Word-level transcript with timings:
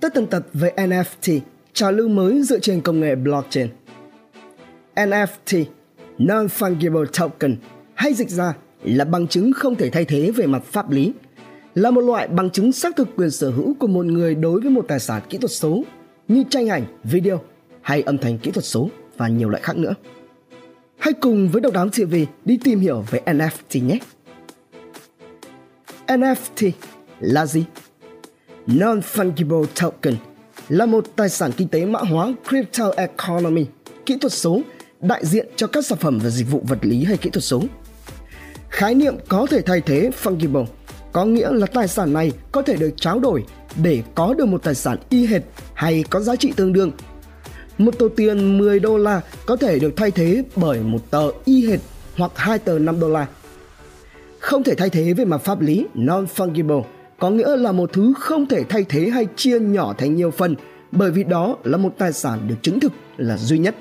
tất 0.00 0.14
tần 0.14 0.26
tật 0.26 0.42
về 0.52 0.72
NFT, 0.76 1.40
trào 1.72 1.92
lưu 1.92 2.08
mới 2.08 2.42
dựa 2.42 2.58
trên 2.58 2.80
công 2.80 3.00
nghệ 3.00 3.14
blockchain. 3.14 3.68
NFT, 4.94 5.64
Non-Fungible 6.18 7.06
Token, 7.18 7.56
hay 7.94 8.14
dịch 8.14 8.30
ra 8.30 8.54
là 8.82 9.04
bằng 9.04 9.28
chứng 9.28 9.52
không 9.52 9.74
thể 9.74 9.90
thay 9.90 10.04
thế 10.04 10.30
về 10.30 10.46
mặt 10.46 10.62
pháp 10.64 10.90
lý, 10.90 11.12
là 11.74 11.90
một 11.90 12.00
loại 12.00 12.28
bằng 12.28 12.50
chứng 12.50 12.72
xác 12.72 12.96
thực 12.96 13.08
quyền 13.16 13.30
sở 13.30 13.50
hữu 13.50 13.74
của 13.74 13.86
một 13.86 14.06
người 14.06 14.34
đối 14.34 14.60
với 14.60 14.70
một 14.70 14.84
tài 14.88 15.00
sản 15.00 15.22
kỹ 15.28 15.38
thuật 15.38 15.50
số 15.50 15.84
như 16.28 16.44
tranh 16.50 16.68
ảnh, 16.68 16.84
video 17.04 17.40
hay 17.80 18.02
âm 18.02 18.18
thanh 18.18 18.38
kỹ 18.38 18.50
thuật 18.50 18.64
số 18.64 18.90
và 19.16 19.28
nhiều 19.28 19.48
loại 19.48 19.62
khác 19.62 19.76
nữa. 19.76 19.94
Hãy 20.98 21.12
cùng 21.12 21.48
với 21.48 21.60
Độc 21.60 21.72
Đáo 21.72 21.88
TV 21.88 22.14
đi 22.44 22.58
tìm 22.64 22.80
hiểu 22.80 23.04
về 23.10 23.20
NFT 23.26 23.86
nhé! 23.86 23.98
NFT 26.06 26.70
là 27.20 27.46
gì? 27.46 27.64
Non-Fungible 28.68 29.64
Token 29.80 30.16
là 30.68 30.86
một 30.86 31.04
tài 31.16 31.28
sản 31.28 31.52
kinh 31.56 31.68
tế 31.68 31.84
mã 31.84 32.00
hóa 32.00 32.32
crypto 32.48 32.92
economy, 32.96 33.66
kỹ 34.06 34.16
thuật 34.20 34.32
số, 34.32 34.60
đại 35.00 35.26
diện 35.26 35.46
cho 35.56 35.66
các 35.66 35.86
sản 35.86 35.98
phẩm 35.98 36.18
và 36.22 36.30
dịch 36.30 36.50
vụ 36.50 36.62
vật 36.68 36.78
lý 36.82 37.04
hay 37.04 37.16
kỹ 37.16 37.30
thuật 37.30 37.44
số. 37.44 37.62
Khái 38.68 38.94
niệm 38.94 39.16
có 39.28 39.46
thể 39.50 39.62
thay 39.62 39.80
thế 39.80 40.10
fungible 40.22 40.66
có 41.12 41.24
nghĩa 41.24 41.50
là 41.52 41.66
tài 41.66 41.88
sản 41.88 42.12
này 42.12 42.32
có 42.52 42.62
thể 42.62 42.76
được 42.76 42.90
tráo 42.96 43.18
đổi 43.20 43.44
để 43.82 44.02
có 44.14 44.34
được 44.34 44.44
một 44.44 44.62
tài 44.62 44.74
sản 44.74 44.98
y 45.10 45.26
hệt 45.26 45.42
hay 45.74 46.04
có 46.10 46.20
giá 46.20 46.36
trị 46.36 46.52
tương 46.56 46.72
đương. 46.72 46.92
Một 47.78 47.98
tờ 47.98 48.06
tiền 48.16 48.58
10 48.58 48.80
đô 48.80 48.96
la 48.96 49.20
có 49.46 49.56
thể 49.56 49.78
được 49.78 49.96
thay 49.96 50.10
thế 50.10 50.42
bởi 50.56 50.80
một 50.80 51.10
tờ 51.10 51.30
y 51.44 51.68
hệt 51.68 51.80
hoặc 52.16 52.32
hai 52.34 52.58
tờ 52.58 52.78
5 52.78 53.00
đô 53.00 53.08
la. 53.08 53.26
Không 54.38 54.62
thể 54.62 54.74
thay 54.74 54.90
thế 54.90 55.12
về 55.12 55.24
mặt 55.24 55.38
pháp 55.38 55.60
lý 55.60 55.86
non-fungible 55.94 56.82
có 57.18 57.30
nghĩa 57.30 57.56
là 57.56 57.72
một 57.72 57.90
thứ 57.92 58.14
không 58.20 58.46
thể 58.46 58.64
thay 58.64 58.84
thế 58.88 59.10
hay 59.10 59.26
chia 59.36 59.58
nhỏ 59.60 59.94
thành 59.98 60.16
nhiều 60.16 60.30
phần 60.30 60.56
bởi 60.92 61.10
vì 61.10 61.24
đó 61.24 61.56
là 61.64 61.76
một 61.76 61.94
tài 61.98 62.12
sản 62.12 62.48
được 62.48 62.54
chứng 62.62 62.80
thực 62.80 62.92
là 63.16 63.36
duy 63.36 63.58
nhất. 63.58 63.74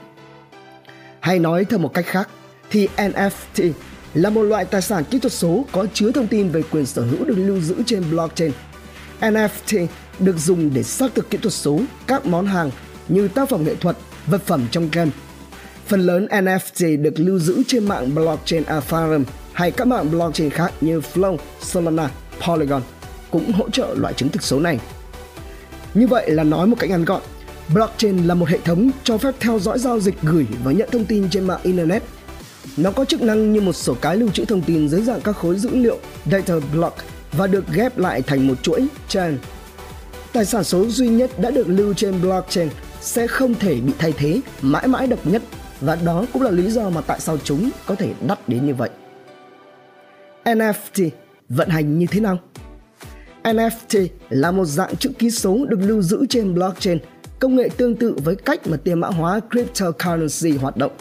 Hay 1.19 1.39
nói 1.39 1.65
theo 1.65 1.79
một 1.79 1.93
cách 1.93 2.05
khác 2.05 2.29
thì 2.69 2.87
NFT 2.97 3.71
là 4.13 4.29
một 4.29 4.41
loại 4.41 4.65
tài 4.65 4.81
sản 4.81 5.03
kỹ 5.03 5.19
thuật 5.19 5.33
số 5.33 5.65
có 5.71 5.85
chứa 5.93 6.11
thông 6.11 6.27
tin 6.27 6.49
về 6.49 6.61
quyền 6.71 6.85
sở 6.85 7.01
hữu 7.01 7.25
được 7.25 7.37
lưu 7.37 7.59
giữ 7.59 7.75
trên 7.85 8.03
blockchain. 8.11 8.51
NFT 9.21 9.87
được 10.19 10.37
dùng 10.37 10.73
để 10.73 10.83
xác 10.83 11.15
thực 11.15 11.29
kỹ 11.29 11.37
thuật 11.37 11.53
số 11.53 11.79
các 12.07 12.25
món 12.25 12.45
hàng 12.45 12.71
như 13.07 13.27
tác 13.27 13.49
phẩm 13.49 13.63
nghệ 13.63 13.75
thuật, 13.75 13.97
vật 14.27 14.41
phẩm 14.45 14.65
trong 14.71 14.89
game. 14.91 15.11
Phần 15.87 16.01
lớn 16.01 16.27
NFT 16.29 17.01
được 17.01 17.13
lưu 17.17 17.39
giữ 17.39 17.63
trên 17.67 17.87
mạng 17.87 18.15
blockchain 18.15 18.63
Ethereum 18.63 19.23
hay 19.53 19.71
các 19.71 19.87
mạng 19.87 20.11
blockchain 20.11 20.49
khác 20.49 20.73
như 20.81 21.01
Flow, 21.13 21.37
Solana, 21.61 22.09
Polygon 22.47 22.81
cũng 23.31 23.51
hỗ 23.51 23.69
trợ 23.69 23.93
loại 23.97 24.13
chứng 24.13 24.29
thực 24.29 24.43
số 24.43 24.59
này. 24.59 24.79
Như 25.93 26.07
vậy 26.07 26.31
là 26.31 26.43
nói 26.43 26.67
một 26.67 26.75
cách 26.79 26.89
ngắn 26.89 27.05
gọn, 27.05 27.21
blockchain 27.73 28.27
là 28.27 28.33
một 28.33 28.49
hệ 28.49 28.57
thống 28.57 28.91
cho 29.03 29.17
phép 29.17 29.35
theo 29.39 29.59
dõi 29.59 29.79
giao 29.79 29.99
dịch 29.99 30.15
gửi 30.21 30.45
và 30.63 30.71
nhận 30.71 30.89
thông 30.91 31.05
tin 31.05 31.29
trên 31.29 31.47
mạng 31.47 31.59
internet 31.63 32.03
nó 32.77 32.91
có 32.91 33.05
chức 33.05 33.21
năng 33.21 33.53
như 33.53 33.61
một 33.61 33.73
sổ 33.73 33.95
cái 34.01 34.17
lưu 34.17 34.29
trữ 34.29 34.45
thông 34.45 34.61
tin 34.61 34.89
dưới 34.89 35.01
dạng 35.01 35.21
các 35.21 35.37
khối 35.37 35.55
dữ 35.55 35.69
liệu 35.69 35.97
data 36.31 36.53
block 36.73 36.95
và 37.31 37.47
được 37.47 37.65
ghép 37.73 37.97
lại 37.97 38.21
thành 38.21 38.47
một 38.47 38.63
chuỗi 38.63 38.87
chain. 39.07 39.37
Tài 40.33 40.45
sản 40.45 40.63
số 40.63 40.85
duy 40.85 41.07
nhất 41.07 41.31
đã 41.39 41.51
được 41.51 41.67
lưu 41.67 41.93
trên 41.93 42.21
blockchain 42.21 42.69
sẽ 43.01 43.27
không 43.27 43.55
thể 43.55 43.75
bị 43.75 43.93
thay 43.97 44.13
thế, 44.17 44.41
mãi 44.61 44.87
mãi 44.87 45.07
độc 45.07 45.27
nhất 45.27 45.41
và 45.81 45.95
đó 45.95 46.25
cũng 46.33 46.41
là 46.41 46.51
lý 46.51 46.71
do 46.71 46.89
mà 46.89 47.01
tại 47.01 47.19
sao 47.19 47.37
chúng 47.43 47.69
có 47.85 47.95
thể 47.95 48.13
đắt 48.27 48.49
đến 48.49 48.65
như 48.65 48.73
vậy. 48.73 48.89
NFT 50.43 51.09
vận 51.49 51.69
hành 51.69 51.99
như 51.99 52.05
thế 52.11 52.19
nào? 52.19 52.39
NFT 53.47 54.07
là 54.29 54.51
một 54.51 54.65
dạng 54.65 54.95
chữ 54.95 55.09
ký 55.19 55.31
số 55.31 55.65
được 55.65 55.79
lưu 55.81 56.01
giữ 56.01 56.25
trên 56.29 56.53
blockchain, 56.53 56.97
công 57.39 57.55
nghệ 57.55 57.69
tương 57.77 57.95
tự 57.95 58.17
với 58.23 58.35
cách 58.35 58.67
mà 58.67 58.77
tiền 58.77 58.99
mã 58.99 59.07
hóa 59.07 59.39
cryptocurrency 59.51 60.57
hoạt 60.57 60.77
động. 60.77 60.91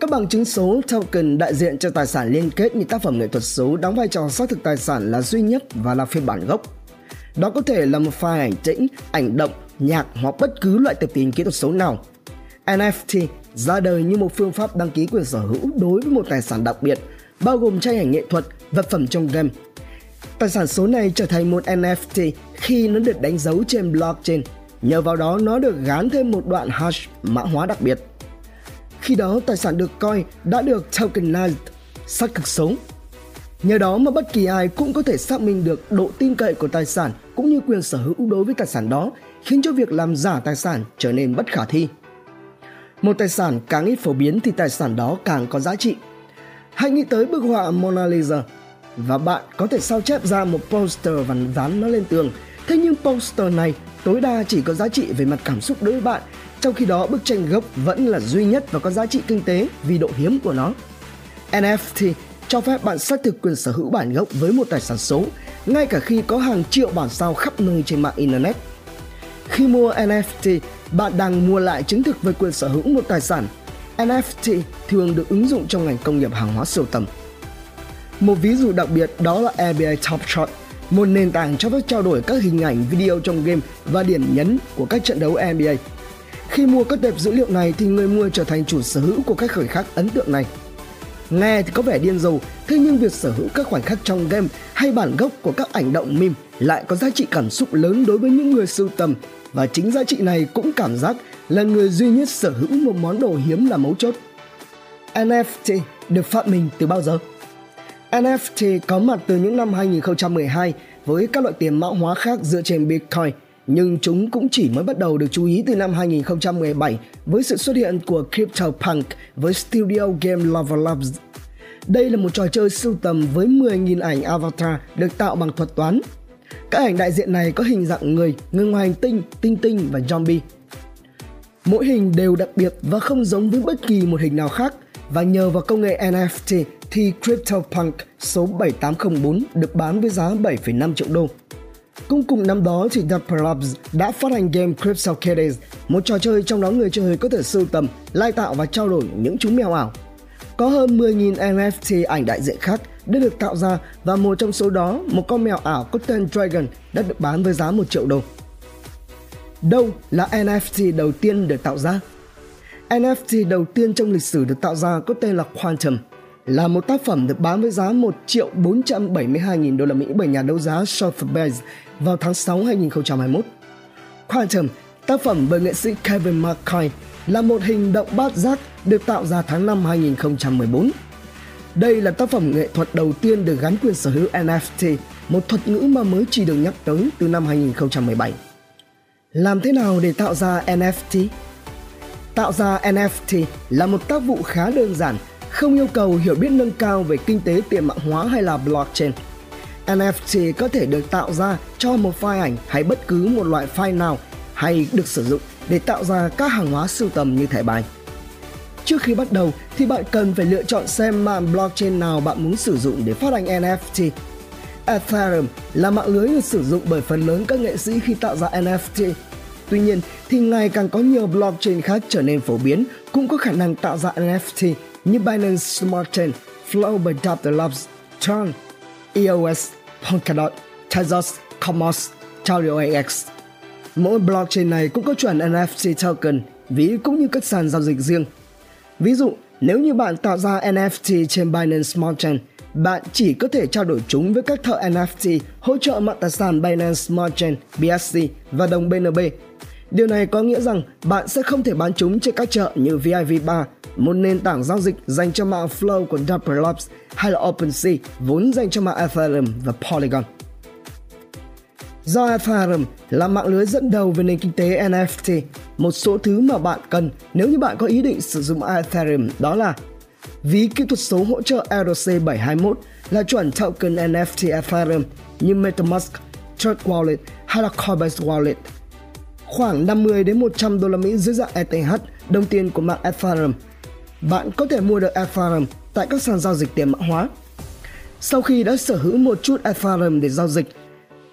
Các 0.00 0.10
bằng 0.10 0.28
chứng 0.28 0.44
số 0.44 0.80
token 0.88 1.38
đại 1.38 1.54
diện 1.54 1.78
cho 1.78 1.90
tài 1.90 2.06
sản 2.06 2.32
liên 2.32 2.50
kết 2.50 2.76
như 2.76 2.84
tác 2.84 3.02
phẩm 3.02 3.18
nghệ 3.18 3.28
thuật 3.28 3.44
số 3.44 3.76
đóng 3.76 3.96
vai 3.96 4.08
trò 4.08 4.28
xác 4.28 4.48
thực 4.48 4.62
tài 4.62 4.76
sản 4.76 5.10
là 5.10 5.22
duy 5.22 5.42
nhất 5.42 5.64
và 5.74 5.94
là 5.94 6.04
phiên 6.04 6.26
bản 6.26 6.46
gốc. 6.46 6.62
Đó 7.36 7.50
có 7.50 7.60
thể 7.62 7.86
là 7.86 7.98
một 7.98 8.10
file 8.20 8.40
ảnh 8.40 8.54
tĩnh, 8.64 8.86
ảnh 9.12 9.36
động, 9.36 9.50
nhạc 9.78 10.06
hoặc 10.14 10.34
bất 10.40 10.60
cứ 10.60 10.78
loại 10.78 10.94
tập 10.94 11.10
tin 11.14 11.32
kỹ 11.32 11.42
thuật 11.42 11.54
số 11.54 11.72
nào. 11.72 12.04
NFT 12.66 13.26
ra 13.54 13.80
đời 13.80 14.02
như 14.02 14.16
một 14.16 14.36
phương 14.36 14.52
pháp 14.52 14.76
đăng 14.76 14.90
ký 14.90 15.06
quyền 15.06 15.24
sở 15.24 15.38
hữu 15.38 15.70
đối 15.80 16.00
với 16.00 16.12
một 16.12 16.26
tài 16.28 16.42
sản 16.42 16.64
đặc 16.64 16.82
biệt, 16.82 16.98
bao 17.40 17.58
gồm 17.58 17.80
tranh 17.80 17.98
ảnh 17.98 18.10
nghệ 18.10 18.22
thuật, 18.30 18.44
vật 18.70 18.90
phẩm 18.90 19.06
trong 19.06 19.26
game. 19.26 19.48
Tài 20.38 20.48
sản 20.48 20.66
số 20.66 20.86
này 20.86 21.12
trở 21.14 21.26
thành 21.26 21.50
một 21.50 21.64
NFT 21.64 22.32
khi 22.54 22.88
nó 22.88 22.98
được 22.98 23.20
đánh 23.20 23.38
dấu 23.38 23.64
trên 23.64 23.92
blockchain. 23.92 24.42
Nhờ 24.82 25.00
vào 25.00 25.16
đó 25.16 25.38
nó 25.42 25.58
được 25.58 25.76
gán 25.84 26.10
thêm 26.10 26.30
một 26.30 26.46
đoạn 26.46 26.68
hash 26.70 27.10
mã 27.22 27.42
hóa 27.42 27.66
đặc 27.66 27.80
biệt. 27.80 27.98
Khi 29.00 29.14
đó 29.14 29.40
tài 29.46 29.56
sản 29.56 29.76
được 29.76 29.90
coi 29.98 30.24
đã 30.44 30.62
được 30.62 30.86
tokenized, 30.92 31.52
xác 32.06 32.34
thực 32.34 32.48
sống. 32.48 32.76
Nhờ 33.62 33.78
đó 33.78 33.98
mà 33.98 34.10
bất 34.10 34.32
kỳ 34.32 34.44
ai 34.44 34.68
cũng 34.68 34.92
có 34.92 35.02
thể 35.02 35.16
xác 35.16 35.40
minh 35.40 35.64
được 35.64 35.92
độ 35.92 36.10
tin 36.18 36.34
cậy 36.34 36.54
của 36.54 36.68
tài 36.68 36.84
sản 36.84 37.10
cũng 37.34 37.50
như 37.50 37.60
quyền 37.66 37.82
sở 37.82 37.98
hữu 37.98 38.30
đối 38.30 38.44
với 38.44 38.54
tài 38.54 38.66
sản 38.66 38.88
đó, 38.88 39.10
khiến 39.44 39.62
cho 39.62 39.72
việc 39.72 39.92
làm 39.92 40.16
giả 40.16 40.40
tài 40.40 40.56
sản 40.56 40.84
trở 40.98 41.12
nên 41.12 41.36
bất 41.36 41.46
khả 41.46 41.64
thi. 41.64 41.88
Một 43.02 43.18
tài 43.18 43.28
sản 43.28 43.60
càng 43.68 43.86
ít 43.86 43.96
phổ 43.96 44.12
biến 44.12 44.40
thì 44.40 44.50
tài 44.50 44.68
sản 44.68 44.96
đó 44.96 45.18
càng 45.24 45.46
có 45.46 45.60
giá 45.60 45.76
trị. 45.76 45.96
Hãy 46.74 46.90
nghĩ 46.90 47.04
tới 47.04 47.26
bức 47.26 47.40
họa 47.40 47.70
Mona 47.70 48.06
Lisa 48.06 48.42
và 48.96 49.18
bạn 49.18 49.42
có 49.56 49.66
thể 49.66 49.80
sao 49.80 50.00
chép 50.00 50.26
ra 50.26 50.44
một 50.44 50.60
poster 50.70 51.14
và 51.26 51.34
dán 51.54 51.80
nó 51.80 51.86
lên 51.88 52.04
tường. 52.04 52.30
Thế 52.66 52.76
nhưng 52.76 52.94
poster 52.96 53.54
này 53.54 53.74
tối 54.04 54.20
đa 54.20 54.42
chỉ 54.48 54.62
có 54.62 54.74
giá 54.74 54.88
trị 54.88 55.12
về 55.12 55.24
mặt 55.24 55.40
cảm 55.44 55.60
xúc 55.60 55.82
đối 55.82 55.92
với 55.92 56.00
bạn 56.00 56.22
trong 56.60 56.74
khi 56.74 56.84
đó 56.86 57.06
bức 57.06 57.24
tranh 57.24 57.46
gốc 57.48 57.64
vẫn 57.76 58.06
là 58.06 58.20
duy 58.20 58.44
nhất 58.44 58.72
và 58.72 58.78
có 58.78 58.90
giá 58.90 59.06
trị 59.06 59.20
kinh 59.26 59.42
tế 59.42 59.68
vì 59.82 59.98
độ 59.98 60.10
hiếm 60.16 60.38
của 60.44 60.52
nó. 60.52 60.72
NFT 61.50 62.12
cho 62.48 62.60
phép 62.60 62.84
bạn 62.84 62.98
xác 62.98 63.22
thực 63.22 63.42
quyền 63.42 63.56
sở 63.56 63.72
hữu 63.72 63.90
bản 63.90 64.12
gốc 64.12 64.28
với 64.32 64.52
một 64.52 64.66
tài 64.70 64.80
sản 64.80 64.98
số, 64.98 65.24
ngay 65.66 65.86
cả 65.86 66.00
khi 66.00 66.22
có 66.26 66.38
hàng 66.38 66.64
triệu 66.70 66.90
bản 66.90 67.08
sao 67.08 67.34
khắp 67.34 67.60
nơi 67.60 67.82
trên 67.86 68.02
mạng 68.02 68.12
Internet. 68.16 68.56
Khi 69.48 69.66
mua 69.66 69.92
NFT, 69.92 70.60
bạn 70.92 71.12
đang 71.16 71.48
mua 71.48 71.58
lại 71.58 71.82
chứng 71.82 72.02
thực 72.02 72.22
về 72.22 72.32
quyền 72.32 72.52
sở 72.52 72.68
hữu 72.68 72.82
một 72.82 73.04
tài 73.08 73.20
sản. 73.20 73.46
NFT 73.96 74.60
thường 74.88 75.14
được 75.14 75.28
ứng 75.28 75.48
dụng 75.48 75.66
trong 75.68 75.84
ngành 75.84 75.98
công 76.04 76.18
nghiệp 76.18 76.32
hàng 76.34 76.54
hóa 76.54 76.64
sưu 76.64 76.84
tầm. 76.84 77.06
Một 78.22 78.34
ví 78.42 78.54
dụ 78.54 78.72
đặc 78.72 78.88
biệt 78.94 79.10
đó 79.20 79.40
là 79.40 79.72
NBA 79.72 79.94
Top 80.10 80.20
Shot, 80.26 80.48
một 80.90 81.04
nền 81.04 81.32
tảng 81.32 81.56
cho 81.56 81.70
phép 81.70 81.80
trao 81.86 82.02
đổi 82.02 82.22
các 82.22 82.42
hình 82.42 82.62
ảnh, 82.62 82.84
video 82.90 83.20
trong 83.20 83.44
game 83.44 83.60
và 83.84 84.02
điểm 84.02 84.34
nhấn 84.34 84.58
của 84.76 84.84
các 84.84 85.04
trận 85.04 85.20
đấu 85.20 85.38
NBA 85.52 85.72
khi 86.48 86.66
mua 86.66 86.84
các 86.84 86.98
tệp 87.02 87.20
dữ 87.20 87.32
liệu 87.32 87.48
này 87.48 87.74
thì 87.78 87.86
người 87.86 88.08
mua 88.08 88.28
trở 88.28 88.44
thành 88.44 88.64
chủ 88.64 88.82
sở 88.82 89.00
hữu 89.00 89.22
của 89.22 89.34
các 89.34 89.52
khoảnh 89.54 89.68
khắc 89.68 89.86
ấn 89.94 90.08
tượng 90.08 90.32
này. 90.32 90.46
Nghe 91.30 91.62
thì 91.62 91.70
có 91.74 91.82
vẻ 91.82 91.98
điên 91.98 92.18
rồ, 92.18 92.38
thế 92.66 92.78
nhưng 92.78 92.98
việc 92.98 93.12
sở 93.12 93.30
hữu 93.30 93.48
các 93.54 93.66
khoảnh 93.66 93.82
khắc 93.82 93.98
trong 94.04 94.28
game 94.28 94.48
hay 94.74 94.92
bản 94.92 95.16
gốc 95.16 95.32
của 95.42 95.52
các 95.52 95.72
ảnh 95.72 95.92
động 95.92 96.18
meme 96.20 96.34
lại 96.58 96.84
có 96.88 96.96
giá 96.96 97.10
trị 97.10 97.26
cảm 97.30 97.50
xúc 97.50 97.74
lớn 97.74 98.06
đối 98.06 98.18
với 98.18 98.30
những 98.30 98.50
người 98.50 98.66
sưu 98.66 98.88
tầm 98.88 99.14
và 99.52 99.66
chính 99.66 99.90
giá 99.90 100.04
trị 100.04 100.16
này 100.20 100.46
cũng 100.54 100.72
cảm 100.72 100.96
giác 100.96 101.16
là 101.48 101.62
người 101.62 101.88
duy 101.88 102.08
nhất 102.08 102.28
sở 102.28 102.50
hữu 102.50 102.70
một 102.70 102.96
món 102.96 103.20
đồ 103.20 103.34
hiếm 103.46 103.66
là 103.66 103.76
mấu 103.76 103.94
chốt. 103.94 104.14
NFT 105.14 105.80
được 106.08 106.26
phát 106.26 106.48
minh 106.48 106.68
từ 106.78 106.86
bao 106.86 107.02
giờ? 107.02 107.18
NFT 108.12 108.78
có 108.86 108.98
mặt 108.98 109.20
từ 109.26 109.36
những 109.36 109.56
năm 109.56 109.72
2012 109.72 110.72
với 111.06 111.26
các 111.26 111.42
loại 111.42 111.54
tiền 111.58 111.80
mã 111.80 111.86
hóa 111.86 112.14
khác 112.14 112.38
dựa 112.42 112.62
trên 112.62 112.88
Bitcoin– 112.88 113.34
nhưng 113.66 113.98
chúng 113.98 114.30
cũng 114.30 114.48
chỉ 114.48 114.70
mới 114.70 114.84
bắt 114.84 114.98
đầu 114.98 115.18
được 115.18 115.26
chú 115.30 115.44
ý 115.44 115.62
từ 115.66 115.76
năm 115.76 115.92
2017 115.92 116.98
với 117.26 117.42
sự 117.42 117.56
xuất 117.56 117.76
hiện 117.76 118.00
của 118.06 118.24
CryptoPunk 118.32 119.06
với 119.36 119.54
studio 119.54 120.06
game 120.20 120.44
Lava 120.44 120.76
Labs. 120.76 121.08
Đây 121.86 122.10
là 122.10 122.16
một 122.16 122.34
trò 122.34 122.46
chơi 122.48 122.70
sưu 122.70 122.94
tầm 122.94 123.26
với 123.34 123.46
10.000 123.46 124.02
ảnh 124.02 124.22
avatar 124.22 124.74
được 124.96 125.18
tạo 125.18 125.36
bằng 125.36 125.52
thuật 125.56 125.74
toán. 125.74 126.00
Các 126.70 126.78
ảnh 126.78 126.96
đại 126.96 127.12
diện 127.12 127.32
này 127.32 127.52
có 127.52 127.64
hình 127.64 127.86
dạng 127.86 128.14
người, 128.14 128.34
người 128.52 128.66
ngoài 128.66 128.88
hành 128.88 128.94
tinh, 128.94 129.22
tinh 129.40 129.56
tinh 129.56 129.88
và 129.92 129.98
zombie. 129.98 130.38
Mỗi 131.64 131.86
hình 131.86 132.12
đều 132.16 132.36
đặc 132.36 132.48
biệt 132.56 132.74
và 132.82 132.98
không 132.98 133.24
giống 133.24 133.50
với 133.50 133.60
bất 133.60 133.86
kỳ 133.86 134.06
một 134.06 134.20
hình 134.20 134.36
nào 134.36 134.48
khác 134.48 134.74
và 135.10 135.22
nhờ 135.22 135.50
vào 135.50 135.62
công 135.62 135.80
nghệ 135.80 136.00
NFT 136.10 136.64
thì 136.92 137.12
CryptoPunk 137.22 137.94
số 138.18 138.46
7804 138.46 139.42
được 139.54 139.74
bán 139.74 140.00
với 140.00 140.10
giá 140.10 140.30
7,5 140.30 140.94
triệu 140.94 141.08
đô. 141.10 141.28
Cũng 142.08 142.22
cùng 142.22 142.46
năm 142.46 142.64
đó 142.64 142.88
thì 142.90 143.02
Dapper 143.10 143.42
Labs 143.42 143.74
đã 143.92 144.12
phát 144.12 144.32
hành 144.32 144.50
game 144.50 144.72
CryptoKitties, 144.72 145.58
một 145.88 146.04
trò 146.04 146.18
chơi 146.18 146.42
trong 146.42 146.60
đó 146.60 146.70
người 146.70 146.90
chơi 146.90 147.16
có 147.16 147.28
thể 147.28 147.42
sưu 147.42 147.64
tầm, 147.64 147.88
lai 148.12 148.32
tạo 148.32 148.54
và 148.54 148.66
trao 148.66 148.88
đổi 148.88 149.04
những 149.16 149.38
chú 149.38 149.50
mèo 149.50 149.72
ảo. 149.72 149.92
Có 150.56 150.68
hơn 150.68 150.98
10.000 150.98 151.34
NFT 151.34 152.04
ảnh 152.08 152.26
đại 152.26 152.42
diện 152.42 152.56
khác 152.60 152.80
đã 153.06 153.18
được 153.18 153.38
tạo 153.38 153.56
ra 153.56 153.78
và 154.04 154.16
một 154.16 154.38
trong 154.38 154.52
số 154.52 154.70
đó, 154.70 155.00
một 155.06 155.22
con 155.28 155.44
mèo 155.44 155.56
ảo 155.56 155.84
có 155.92 155.98
tên 156.06 156.28
Dragon 156.28 156.66
đã 156.92 157.02
được 157.02 157.20
bán 157.20 157.42
với 157.42 157.52
giá 157.52 157.70
1 157.70 157.90
triệu 157.90 158.06
đô. 158.06 158.20
Đâu 159.62 159.90
là 160.10 160.28
NFT 160.30 160.96
đầu 160.96 161.12
tiên 161.12 161.48
được 161.48 161.62
tạo 161.62 161.78
ra? 161.78 162.00
NFT 162.88 163.48
đầu 163.48 163.64
tiên 163.64 163.94
trong 163.94 164.12
lịch 164.12 164.22
sử 164.22 164.44
được 164.44 164.60
tạo 164.60 164.74
ra 164.74 165.00
có 165.06 165.14
tên 165.20 165.36
là 165.36 165.44
Quantum– 165.62 165.98
là 166.46 166.68
một 166.68 166.86
tác 166.86 167.04
phẩm 167.04 167.26
được 167.26 167.40
bán 167.40 167.62
với 167.62 167.70
giá 167.70 167.92
1 167.92 168.14
triệu 168.26 168.50
472 168.54 169.58
nghìn 169.58 169.76
đô 169.76 169.84
la 169.84 169.94
Mỹ 169.94 170.06
bởi 170.14 170.28
nhà 170.28 170.42
đấu 170.42 170.58
giá 170.58 170.82
Sotheby's 170.82 171.52
vào 172.00 172.16
tháng 172.16 172.34
6 172.34 172.64
2021. 172.64 173.44
Quantum, 174.28 174.68
tác 175.06 175.22
phẩm 175.22 175.46
bởi 175.50 175.60
nghệ 175.60 175.72
sĩ 175.72 175.94
Kevin 176.02 176.38
McKay, 176.38 176.90
là 177.26 177.42
một 177.42 177.62
hình 177.62 177.92
động 177.92 178.08
bát 178.16 178.36
giác 178.36 178.58
được 178.84 179.06
tạo 179.06 179.26
ra 179.26 179.42
tháng 179.42 179.66
5 179.66 179.84
2014. 179.84 180.90
Đây 181.74 182.00
là 182.00 182.10
tác 182.10 182.30
phẩm 182.30 182.50
nghệ 182.50 182.68
thuật 182.74 182.88
đầu 182.94 183.12
tiên 183.12 183.44
được 183.44 183.60
gắn 183.60 183.76
quyền 183.82 183.94
sở 183.94 184.10
hữu 184.10 184.28
NFT, 184.32 184.96
một 185.28 185.48
thuật 185.48 185.68
ngữ 185.68 185.80
mà 185.80 186.02
mới 186.02 186.24
chỉ 186.30 186.44
được 186.44 186.54
nhắc 186.54 186.74
tới 186.84 187.08
từ 187.18 187.28
năm 187.28 187.46
2017. 187.46 188.32
Làm 189.32 189.60
thế 189.60 189.72
nào 189.72 190.00
để 190.02 190.12
tạo 190.12 190.34
ra 190.34 190.62
NFT? 190.66 191.26
Tạo 192.34 192.52
ra 192.52 192.78
NFT 192.78 193.44
là 193.70 193.86
một 193.86 194.08
tác 194.08 194.18
vụ 194.18 194.42
khá 194.42 194.70
đơn 194.70 194.94
giản, 194.94 195.16
không 195.52 195.74
yêu 195.74 195.86
cầu 195.92 196.16
hiểu 196.16 196.34
biết 196.34 196.50
nâng 196.50 196.70
cao 196.70 197.02
về 197.02 197.16
kinh 197.16 197.40
tế 197.40 197.60
tiền 197.68 197.84
mã 197.84 197.94
hóa 198.04 198.26
hay 198.26 198.42
là 198.42 198.56
blockchain. 198.56 199.12
NFT 199.86 200.52
có 200.52 200.68
thể 200.68 200.86
được 200.86 201.10
tạo 201.10 201.32
ra 201.32 201.58
cho 201.78 201.96
một 201.96 202.12
file 202.20 202.40
ảnh 202.40 202.56
hay 202.68 202.84
bất 202.84 203.06
cứ 203.08 203.26
một 203.26 203.46
loại 203.46 203.66
file 203.76 203.96
nào 203.96 204.18
hay 204.54 204.88
được 204.92 205.08
sử 205.08 205.24
dụng 205.24 205.40
để 205.68 205.78
tạo 205.78 206.04
ra 206.04 206.28
các 206.28 206.48
hàng 206.48 206.72
hóa 206.72 206.86
sưu 206.86 207.08
tầm 207.08 207.36
như 207.36 207.46
thẻ 207.46 207.62
bài. 207.62 207.84
Trước 208.84 209.02
khi 209.02 209.14
bắt 209.14 209.32
đầu 209.32 209.52
thì 209.76 209.86
bạn 209.86 210.02
cần 210.10 210.34
phải 210.34 210.46
lựa 210.46 210.62
chọn 210.62 210.88
xem 210.88 211.24
mạng 211.24 211.52
blockchain 211.52 212.00
nào 212.00 212.20
bạn 212.20 212.44
muốn 212.44 212.56
sử 212.56 212.76
dụng 212.76 213.02
để 213.04 213.14
phát 213.14 213.32
hành 213.32 213.44
NFT. 213.44 214.10
Ethereum 214.86 215.46
là 215.74 215.90
mạng 215.90 216.06
lưới 216.06 216.28
được 216.28 216.44
sử 216.44 216.64
dụng 216.64 216.82
bởi 216.88 217.00
phần 217.00 217.26
lớn 217.26 217.44
các 217.48 217.60
nghệ 217.60 217.76
sĩ 217.76 218.00
khi 218.00 218.14
tạo 218.14 218.36
ra 218.36 218.48
NFT. 218.48 219.12
Tuy 219.68 219.80
nhiên 219.80 220.00
thì 220.28 220.38
ngày 220.38 220.68
càng 220.68 220.88
có 220.88 220.98
nhiều 220.98 221.26
blockchain 221.26 221.80
khác 221.80 222.02
trở 222.08 222.22
nên 222.22 222.40
phổ 222.40 222.58
biến, 222.58 222.84
cũng 223.12 223.28
có 223.28 223.36
khả 223.36 223.52
năng 223.52 223.74
tạo 223.74 223.98
ra 223.98 224.12
NFT 224.16 224.74
như 225.04 225.18
Binance 225.18 225.56
Smart 225.56 226.12
Chain, 226.12 226.32
Flow 226.70 226.98
by 226.98 227.12
Dapper 227.22 227.54
Labs, 227.54 227.86
Tron, 228.20 228.52
EOS, 229.12 229.70
Polkadot, 230.10 230.52
Tezos, 230.90 231.32
Cosmos, 231.66 232.10
Taurio 232.44 232.76
AX. 232.76 233.26
Mỗi 233.96 234.18
blockchain 234.18 234.70
này 234.70 234.88
cũng 234.88 235.04
có 235.04 235.14
chuẩn 235.14 235.38
NFT 235.38 235.94
token, 236.02 236.42
ví 236.68 236.96
cũng 237.04 237.20
như 237.20 237.28
các 237.28 237.44
sàn 237.44 237.68
giao 237.68 237.82
dịch 237.82 237.98
riêng. 237.98 238.24
Ví 238.98 239.14
dụ, 239.14 239.32
nếu 239.60 239.78
như 239.78 239.94
bạn 239.94 240.16
tạo 240.16 240.38
ra 240.38 240.60
NFT 240.60 241.26
trên 241.26 241.52
Binance 241.52 241.82
Smart 241.82 242.18
Chain, 242.18 242.38
bạn 242.74 243.02
chỉ 243.12 243.34
có 243.34 243.48
thể 243.48 243.66
trao 243.66 243.84
đổi 243.84 244.02
chúng 244.08 244.32
với 244.32 244.42
các 244.42 244.62
thợ 244.62 244.80
NFT 244.82 245.40
hỗ 245.60 245.78
trợ 245.78 246.00
mạng 246.00 246.16
tài 246.20 246.30
sản 246.30 246.62
Binance 246.62 246.94
Smart 246.94 247.36
Chain, 247.36 247.56
BSC 247.78 248.18
và 248.52 248.66
đồng 248.66 248.88
BNB. 248.88 249.18
Điều 249.90 250.06
này 250.06 250.26
có 250.26 250.42
nghĩa 250.42 250.60
rằng 250.60 250.82
bạn 251.04 251.28
sẽ 251.28 251.42
không 251.42 251.62
thể 251.62 251.74
bán 251.74 251.92
chúng 251.94 252.20
trên 252.20 252.34
các 252.34 252.50
chợ 252.50 252.72
như 252.74 252.96
VIV3, 252.96 253.64
một 253.96 254.12
nền 254.12 254.40
tảng 254.40 254.64
giao 254.64 254.80
dịch 254.80 254.94
dành 255.06 255.32
cho 255.32 255.44
mạng 255.44 255.68
Flow 255.80 256.06
của 256.06 256.18
Dapper 256.18 256.58
Labs 256.58 256.88
hay 257.14 257.32
là 257.32 257.40
OpenSea 257.40 257.94
vốn 258.18 258.52
dành 258.52 258.70
cho 258.70 258.80
mạng 258.80 258.96
Ethereum 258.96 259.44
và 259.64 259.72
Polygon. 259.90 260.24
Do 262.04 262.26
Ethereum 262.26 262.84
là 263.10 263.28
mạng 263.28 263.46
lưới 263.46 263.66
dẫn 263.66 263.90
đầu 263.90 264.10
về 264.10 264.24
nền 264.24 264.38
kinh 264.38 264.52
tế 264.52 264.88
NFT, 264.88 265.40
một 265.78 265.90
số 265.90 266.18
thứ 266.18 266.40
mà 266.40 266.58
bạn 266.58 266.80
cần 266.90 267.10
nếu 267.34 267.48
như 267.48 267.58
bạn 267.58 267.76
có 267.76 267.86
ý 267.86 268.02
định 268.02 268.20
sử 268.20 268.42
dụng 268.42 268.62
Ethereum 268.64 269.28
đó 269.38 269.54
là 269.54 269.74
ví 270.42 270.68
kỹ 270.74 270.84
thuật 270.88 270.98
số 270.98 271.24
hỗ 271.24 271.42
trợ 271.42 271.66
ERC721 271.70 272.74
là 273.10 273.22
chuẩn 273.22 273.52
token 273.52 273.96
NFT 273.96 274.54
Ethereum 274.54 275.02
như 275.40 275.54
MetaMask, 275.54 276.12
Trust 276.56 276.78
Wallet 276.84 277.16
hay 277.46 277.62
là 277.62 277.68
Coinbase 277.86 278.24
Wallet. 278.24 278.54
Khoảng 279.46 279.86
50 279.86 280.24
đến 280.24 280.40
100 280.40 280.80
đô 280.80 280.88
la 280.88 280.96
Mỹ 280.96 281.16
dưới 281.16 281.34
dạng 281.34 281.50
ETH, 281.54 282.02
đồng 282.30 282.44
tiền 282.44 282.70
của 282.70 282.82
mạng 282.82 283.00
Ethereum. 283.02 283.52
Bạn 284.30 284.50
có 284.56 284.66
thể 284.70 284.80
mua 284.80 285.00
được 285.00 285.14
Ethereum 285.14 285.66
tại 285.94 286.06
các 286.10 286.22
sàn 286.22 286.40
giao 286.40 286.54
dịch 286.54 286.74
tiền 286.74 286.92
mã 286.92 286.98
hóa. 287.08 287.28
Sau 288.20 288.42
khi 288.42 288.62
đã 288.62 288.76
sở 288.76 288.96
hữu 288.96 289.16
một 289.16 289.38
chút 289.42 289.64
Ethereum 289.64 290.20
để 290.20 290.28
giao 290.28 290.48
dịch, 290.48 290.66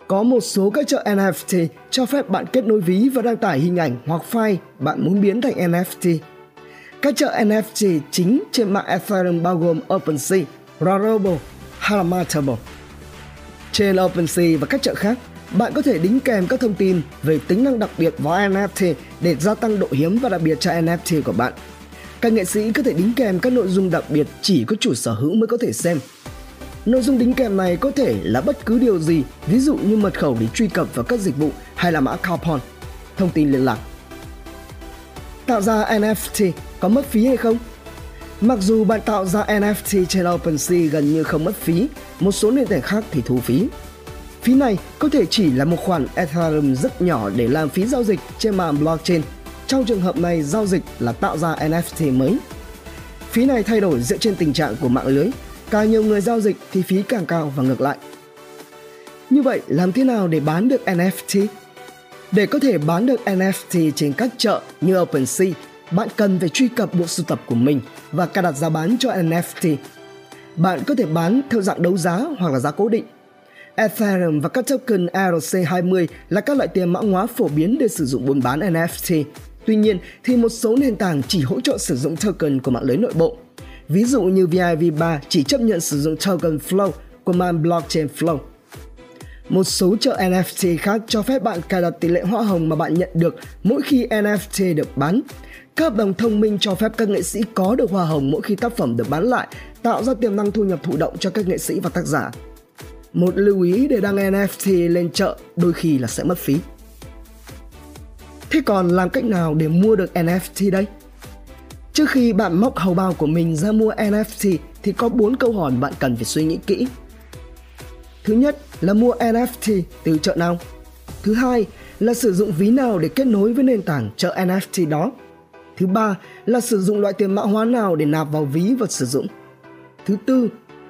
có 0.08 0.24
một 0.24 0.40
số 0.40 0.70
các 0.70 0.88
chợ 0.88 1.04
NFT 1.06 1.68
cho 1.90 2.06
phép 2.06 2.30
bạn 2.30 2.46
kết 2.54 2.66
nối 2.66 2.82
ví 2.82 3.10
và 3.10 3.22
đăng 3.22 3.38
tải 3.38 3.60
hình 3.60 3.78
ảnh 3.78 3.98
hoặc 4.06 4.22
file 4.32 4.56
bạn 4.80 5.06
muốn 5.06 5.22
biến 5.22 5.42
thành 5.42 5.54
NFT. 5.54 6.18
Các 7.02 7.16
chợ 7.16 7.36
NFT 7.40 8.00
chính 8.12 8.44
trên 8.52 8.74
mạng 8.74 8.86
Ethereum 8.86 9.44
bao 9.44 9.58
gồm 9.58 9.80
OpenSea, 9.94 10.40
Rarible 10.80 11.38
hay. 11.80 12.04
Trên 13.72 13.96
OpenSea 14.02 14.58
và 14.60 14.68
các 14.68 14.82
chợ 14.82 14.96
khác, 14.96 15.18
bạn 15.58 15.74
có 15.74 15.82
thể 15.82 16.00
đính 16.00 16.20
kèm 16.20 16.48
các 16.48 16.60
thông 16.60 16.74
tin 16.74 17.02
về 17.24 17.40
tính 17.48 17.64
năng 17.64 17.80
đặc 17.80 17.90
biệt 17.98 18.14
vào 18.18 18.50
NFT 18.50 18.94
để 19.22 19.36
gia 19.36 19.56
tăng 19.56 19.80
độ 19.80 19.88
hiếm 19.92 20.18
và 20.18 20.30
đặc 20.30 20.42
biệt 20.42 20.60
cho 20.60 20.72
NFT 20.72 21.22
của 21.22 21.32
bạn. 21.32 21.54
Các 22.21 22.33
nghệ 22.33 22.45
sĩ 22.45 22.71
có 22.71 22.83
thể 22.83 22.94
đính 22.94 23.13
kèm 23.16 23.39
các 23.39 23.54
nội 23.54 23.68
dung 23.68 23.89
đặc 23.89 24.04
biệt 24.10 24.27
chỉ 24.42 24.63
có 24.63 24.75
chủ 24.80 24.94
sở 24.94 25.13
hữu 25.13 25.36
mới 25.36 25.48
có 25.48 25.57
thể 25.62 25.74
xem 25.74 26.00
Nội 26.86 27.01
dung 27.01 27.18
đính 27.18 27.33
kèm 27.33 27.57
này 27.57 27.77
có 27.77 27.92
thể 27.92 28.16
là 28.24 28.42
bất 28.42 28.66
cứ 28.66 28.80
điều 28.80 29.00
gì, 29.00 29.24
ví 29.48 29.60
dụ 29.60 29.75
như 29.75 29.98
mật 29.98 30.19
khẩu 30.19 30.38
để 30.39 30.48
truy 30.54 30.68
cập 30.68 30.95
vào 30.95 31.06
các 31.06 31.19
dịch 31.19 31.38
vụ 31.38 31.50
hay 31.75 31.92
là 31.92 32.00
mã 32.00 32.16
coupon, 32.16 32.60
thông 33.18 33.30
tin 33.30 33.51
liên 33.51 33.66
lạc. 33.66 33.80
Tạo 35.45 35.62
ra 35.62 35.83
NFT 35.83 36.51
có 36.80 36.88
mất 36.88 37.06
phí 37.06 37.25
hay 37.25 37.38
không? 37.38 37.57
Mặc 38.42 38.60
dù 38.62 38.83
bạn 38.83 39.01
tạo 39.06 39.25
ra 39.25 39.44
NFT 39.44 40.06
trên 40.06 40.27
OpenSea 40.27 40.80
gần 40.80 41.13
như 41.13 41.24
không 41.24 41.44
mất 41.44 41.56
phí, 41.56 41.88
một 42.19 42.31
số 42.31 42.51
nền 42.51 42.68
tảng 42.68 42.81
khác 42.81 43.04
thì 43.12 43.21
thu 43.25 43.38
phí. 43.38 43.68
Phí 44.42 44.54
này 44.54 44.77
có 45.00 45.10
thể 45.10 45.25
chỉ 45.25 45.51
là 45.51 45.66
một 45.66 45.77
khoản 45.80 46.07
Ethereum 46.16 46.75
rất 46.75 47.01
nhỏ 47.01 47.30
để 47.36 47.48
làm 47.48 47.69
phí 47.69 47.86
giao 47.86 48.04
dịch 48.04 48.19
trên 48.39 48.56
mạng 48.56 48.80
blockchain. 48.80 49.21
Trong 49.69 49.86
trường 49.86 50.01
hợp 50.01 50.18
này, 50.18 50.42
giao 50.42 50.66
dịch 50.66 50.83
là 51.00 51.12
tạo 51.12 51.38
ra 51.38 51.56
NFT 51.56 52.18
mới. 52.18 52.38
Phí 53.31 53.45
này 53.45 53.63
thay 53.63 53.80
đổi 53.80 54.01
dựa 54.01 54.18
trên 54.18 54.36
tình 54.36 54.54
trạng 54.54 54.75
của 54.81 54.88
mạng 54.88 55.07
lưới 55.07 55.27
càng 55.69 55.92
nhiều 55.92 56.04
người 56.04 56.21
giao 56.21 56.42
dịch 56.42 56.57
thì 56.71 56.81
phí 56.81 57.04
càng 57.04 57.25
cao 57.25 57.54
và 57.56 57.63
ngược 57.63 57.81
lại. 57.81 57.98
Như 59.30 59.42
vậy, 59.42 59.62
làm 59.68 59.92
thế 59.92 60.04
nào 60.04 60.27
để 60.27 60.39
bán 60.39 60.68
được 60.68 60.81
NFT? 60.86 61.48
Để 62.31 62.45
có 62.45 62.60
thể 62.60 62.77
bán 62.77 63.06
được 63.06 63.19
NFT 63.25 63.92
trên 63.95 64.13
các 64.13 64.30
chợ 64.38 64.62
như 64.81 65.01
OpenSea, 65.01 65.48
bạn 65.92 66.07
cần 66.16 66.39
phải 66.39 66.50
truy 66.50 66.68
cập 66.68 66.94
bộ 66.94 67.07
sưu 67.07 67.25
tập 67.25 67.42
của 67.45 67.56
mình 67.56 67.81
và 68.12 68.25
cài 68.25 68.42
đặt 68.42 68.57
giá 68.57 68.69
bán 68.69 68.95
cho 69.00 69.10
NFT. 69.10 69.75
Bạn 70.56 70.80
có 70.88 70.95
thể 70.98 71.06
bán 71.06 71.42
theo 71.50 71.62
dạng 71.62 71.81
đấu 71.81 71.98
giá 71.98 72.19
hoặc 72.39 72.54
là 72.54 72.60
giá 72.60 72.71
cố 72.71 72.89
định. 72.89 73.06
Ethereum 73.75 74.39
và 74.39 74.50
các 74.50 74.68
token 74.68 75.06
ERC20 75.06 76.07
là 76.30 76.42
các 76.42 76.57
loại 76.57 76.68
tiền 76.68 76.89
mã 76.89 77.00
hóa 77.00 77.27
phổ 77.27 77.48
biến 77.48 77.77
để 77.80 77.88
sử 77.88 78.06
dụng 78.06 78.25
buôn 78.25 78.42
bán 78.42 78.60
NFT. 78.60 79.24
Tuy 79.69 79.75
nhiên 79.75 80.00
thì 80.24 80.38
một 80.38 80.50
số 80.50 80.75
nền 80.75 80.95
tảng 80.95 81.21
chỉ 81.27 81.42
hỗ 81.42 81.62
trợ 81.62 81.77
sử 81.77 81.95
dụng 81.95 82.16
token 82.16 82.62
của 82.62 82.71
mạng 82.71 82.83
lưới 82.83 82.98
nội 82.98 83.13
bộ. 83.16 83.38
Ví 83.89 84.04
dụ 84.04 84.21
như 84.21 84.45
VIV3 84.45 85.19
chỉ 85.30 85.44
chấp 85.44 85.62
nhận 85.62 85.80
sử 85.80 86.01
dụng 86.01 86.16
token 86.25 86.57
Flow 86.69 86.92
của 87.24 87.33
mạng 87.33 87.62
blockchain 87.62 88.07
Flow. 88.18 88.38
Một 89.50 89.63
số 89.63 89.95
chợ 90.00 90.18
NFT 90.19 90.77
khác 90.77 91.01
cho 91.07 91.21
phép 91.21 91.44
bạn 91.44 91.60
cài 91.69 91.81
đặt 91.81 91.89
tỷ 92.00 92.07
lệ 92.07 92.21
hoa 92.21 92.44
hồng 92.44 92.69
mà 92.69 92.75
bạn 92.75 92.94
nhận 92.94 93.10
được 93.13 93.36
mỗi 93.63 93.81
khi 93.81 94.07
NFT 94.07 94.75
được 94.75 94.97
bán. 94.97 95.21
Các 95.76 95.83
hợp 95.83 95.95
đồng 95.95 96.14
thông 96.14 96.40
minh 96.40 96.57
cho 96.59 96.76
phép 96.76 96.92
các 96.97 97.09
nghệ 97.09 97.21
sĩ 97.21 97.42
có 97.54 97.76
được 97.76 97.92
hoa 97.92 98.06
hồng 98.06 98.31
mỗi 98.31 98.42
khi 98.42 98.56
tác 98.56 98.78
phẩm 98.78 98.97
được 98.97 99.09
bán 99.09 99.23
lại, 99.23 99.47
tạo 99.81 100.04
ra 100.04 100.14
tiềm 100.14 100.35
năng 100.35 100.52
thu 100.52 100.64
nhập 100.64 100.80
thụ 100.83 100.97
động 100.97 101.18
cho 101.19 101.30
các 101.30 101.47
nghệ 101.47 101.57
sĩ 101.57 101.80
và 101.80 101.90
tác 101.90 102.06
giả. 102.06 102.31
Một 103.14 103.38
lưu 103.38 103.61
ý 103.61 103.88
để 103.88 104.02
đăng 104.02 104.16
NFT 104.16 104.94
lên 104.94 105.09
chợ 105.11 105.38
đôi 105.56 105.73
khi 105.73 105.97
là 105.97 106.07
sẽ 106.07 106.23
mất 106.23 106.38
phí. 106.38 106.57
Thế 108.50 108.62
còn 108.66 108.88
làm 108.88 109.10
cách 109.10 109.24
nào 109.24 109.54
để 109.54 109.68
mua 109.68 109.96
được 109.96 110.12
NFT 110.14 110.72
đây? 110.72 110.86
Trước 111.94 112.10
khi 112.10 112.34
bạn 112.34 112.58
móc 112.58 112.78
hầu 112.78 112.94
bao 112.94 113.14
của 113.14 113.28
mình 113.28 113.56
ra 113.56 113.72
mua 113.72 113.92
NFT 113.92 114.58
thì 114.84 114.92
có 114.92 115.10
4 115.10 115.36
câu 115.36 115.54
hỏi 115.54 115.72
bạn 115.72 115.94
cần 116.00 116.16
phải 116.16 116.26
suy 116.26 116.44
nghĩ 116.44 116.60
kỹ. 116.68 116.88
Thứ 118.24 118.34
nhất 118.34 118.58
là 118.82 118.94
mua 118.94 119.14
NFT 119.14 119.82
từ 120.04 120.18
chợ 120.18 120.36
nào. 120.36 120.58
Thứ 121.24 121.34
hai 121.34 121.66
là 122.00 122.14
sử 122.14 122.34
dụng 122.34 122.52
ví 122.52 122.72
nào 122.72 123.00
để 123.00 123.10
kết 123.10 123.28
nối 123.28 123.54
với 123.54 123.64
nền 123.64 123.82
tảng 123.82 124.10
chợ 124.18 124.36
NFT 124.38 124.90
đó. 124.90 125.12
Thứ 125.78 125.88
ba 125.88 126.16
là 126.46 126.62
sử 126.62 126.82
dụng 126.82 127.00
loại 127.00 127.14
tiền 127.14 127.36
mã 127.36 127.42
hóa 127.42 127.66
nào 127.66 127.96
để 127.96 128.06
nạp 128.06 128.32
vào 128.32 128.46
ví 128.46 128.76
và 128.80 128.88
sử 128.88 129.06
dụng. 129.06 129.28
Thứ 130.06 130.18
tư 130.26 130.50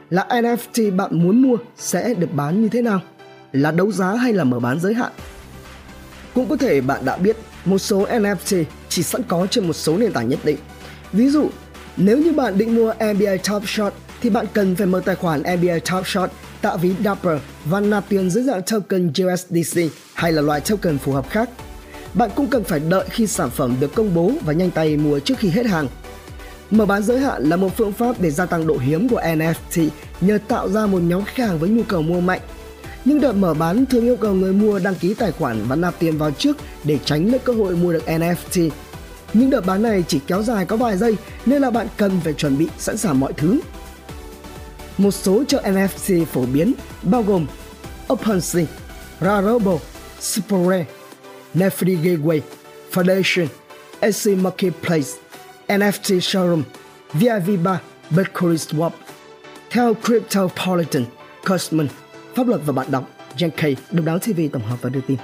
là 0.10 0.26
NFT 0.30 0.96
bạn 0.96 1.24
muốn 1.24 1.42
mua 1.42 1.58
sẽ 1.78 2.14
được 2.14 2.34
bán 2.34 2.62
như 2.62 2.70
thế 2.70 2.82
nào? 2.82 3.00
Là 3.52 3.72
đấu 3.72 3.92
giá 3.92 4.14
hay 4.14 4.34
là 4.34 4.44
mở 4.44 4.60
bán 4.60 4.80
giới 4.80 4.94
hạn? 4.94 5.12
Cũng 6.34 6.50
có 6.50 6.58
thể 6.58 6.82
bạn 6.82 7.06
đã 7.06 7.18
biết 7.18 7.38
một 7.66 7.78
số 7.78 8.08
NFT 8.08 8.64
chỉ 8.90 9.04
sẵn 9.04 9.24
có 9.24 9.48
trên 9.52 9.68
một 9.68 9.74
số 9.74 9.98
nền 9.98 10.12
tảng 10.12 10.30
nhất 10.30 10.40
định 10.44 10.58
Ví 11.14 11.30
dụ, 11.30 11.50
nếu 11.98 12.18
như 12.18 12.32
bạn 12.32 12.58
định 12.58 12.76
mua 12.76 12.94
NBA 12.94 13.38
Top 13.50 13.64
Shot 13.68 13.94
thì 14.22 14.30
bạn 14.30 14.46
cần 14.54 14.76
phải 14.76 14.88
mở 14.88 15.02
tài 15.06 15.16
khoản 15.16 15.42
NBA 15.42 15.80
Top 15.92 16.08
Shot, 16.08 16.30
tạo 16.62 16.78
ví 16.78 16.94
Dapper 17.04 17.38
và 17.66 17.80
nạp 17.80 18.10
tiền 18.10 18.30
dưới 18.30 18.44
dạng 18.44 18.62
token 18.72 19.08
USDC 19.08 19.82
hay 20.14 20.32
là 20.32 20.42
loại 20.42 20.62
token 20.62 20.98
phù 20.98 21.12
hợp 21.12 21.30
khác. 21.30 21.50
Bạn 22.14 22.30
cũng 22.36 22.48
cần 22.48 22.64
phải 22.64 22.80
đợi 22.80 23.06
khi 23.10 23.28
sản 23.28 23.50
phẩm 23.50 23.76
được 23.80 23.96
công 23.96 24.14
bố 24.14 24.32
và 24.46 24.54
nhanh 24.54 24.72
tay 24.72 24.98
mua 24.98 25.20
trước 25.20 25.36
khi 25.38 25.50
hết 25.50 25.66
hàng. 25.66 25.88
Mở 26.72 26.86
bán 26.86 27.04
giới 27.04 27.20
hạn 27.20 27.44
là 27.44 27.56
một 27.56 27.78
phương 27.78 27.94
pháp 27.94 28.22
để 28.22 28.32
gia 28.32 28.46
tăng 28.46 28.68
độ 28.68 28.78
hiếm 28.78 29.10
của 29.10 29.22
NFT 29.22 29.90
nhờ 30.22 30.40
tạo 30.48 30.70
ra 30.70 30.86
một 30.86 31.00
nhóm 31.00 31.24
khách 31.26 31.48
hàng 31.48 31.60
với 31.60 31.70
nhu 31.70 31.84
cầu 31.84 32.02
mua 32.02 32.20
mạnh. 32.20 32.42
Những 33.10 33.22
đợt 33.22 33.34
mở 33.34 33.54
bán 33.54 33.86
thường 33.86 34.04
yêu 34.04 34.16
cầu 34.16 34.34
người 34.34 34.54
mua 34.54 34.80
đăng 34.80 34.96
ký 34.96 35.14
tài 35.14 35.32
khoản 35.32 35.64
và 35.68 35.76
nạp 35.76 36.00
tiền 36.00 36.18
vào 36.18 36.32
trước 36.32 36.58
để 36.84 37.00
tránh 37.06 37.32
mất 37.32 37.38
cơ 37.44 37.54
hội 37.54 37.76
mua 37.76 37.94
được 37.94 38.04
NFT 38.06 38.70
những 39.34 39.50
đợt 39.50 39.66
bán 39.66 39.82
này 39.82 40.04
chỉ 40.08 40.20
kéo 40.28 40.44
dài 40.44 40.66
có 40.66 40.78
vài 40.78 40.98
giây 40.98 41.16
nên 41.46 41.62
là 41.62 41.72
bạn 41.72 41.88
cần 41.98 42.12
phải 42.24 42.34
chuẩn 42.34 42.58
bị 42.58 42.68
sẵn 42.78 42.98
sàng 42.98 43.20
mọi 43.20 43.34
thứ. 43.34 43.60
Một 44.98 45.12
số 45.12 45.44
chợ 45.48 45.62
NFT 45.66 46.26
phổ 46.26 46.46
biến 46.46 46.74
bao 47.04 47.24
gồm 47.24 47.46
OpenSea, 48.14 48.66
Rarible, 49.22 49.78
Superrare. 50.20 50.86
Nefri 51.54 51.98
Gateway, 52.04 52.40
Foundation, 52.94 53.48
SC 54.12 54.30
Marketplace, 54.30 55.10
NFT 55.68 56.20
Showroom, 56.20 56.62
VIV3, 57.14 57.76
Bitcoin 58.10 58.56
Swap. 58.56 58.92
Theo 59.70 59.94
Cryptopolitan, 59.94 61.06
Cosman, 61.48 61.88
Pháp 62.40 62.48
luật 62.48 62.62
và 62.66 62.74
bạn 62.74 62.88
đọc, 62.92 63.10
Jen 63.38 63.50
K, 63.50 63.94
Độc 63.94 64.06
đáo 64.06 64.20
TV 64.20 64.42
tổng 64.54 64.62
hợp 64.62 64.78
và 64.82 64.90
đưa 64.90 65.02
tin. 65.02 65.18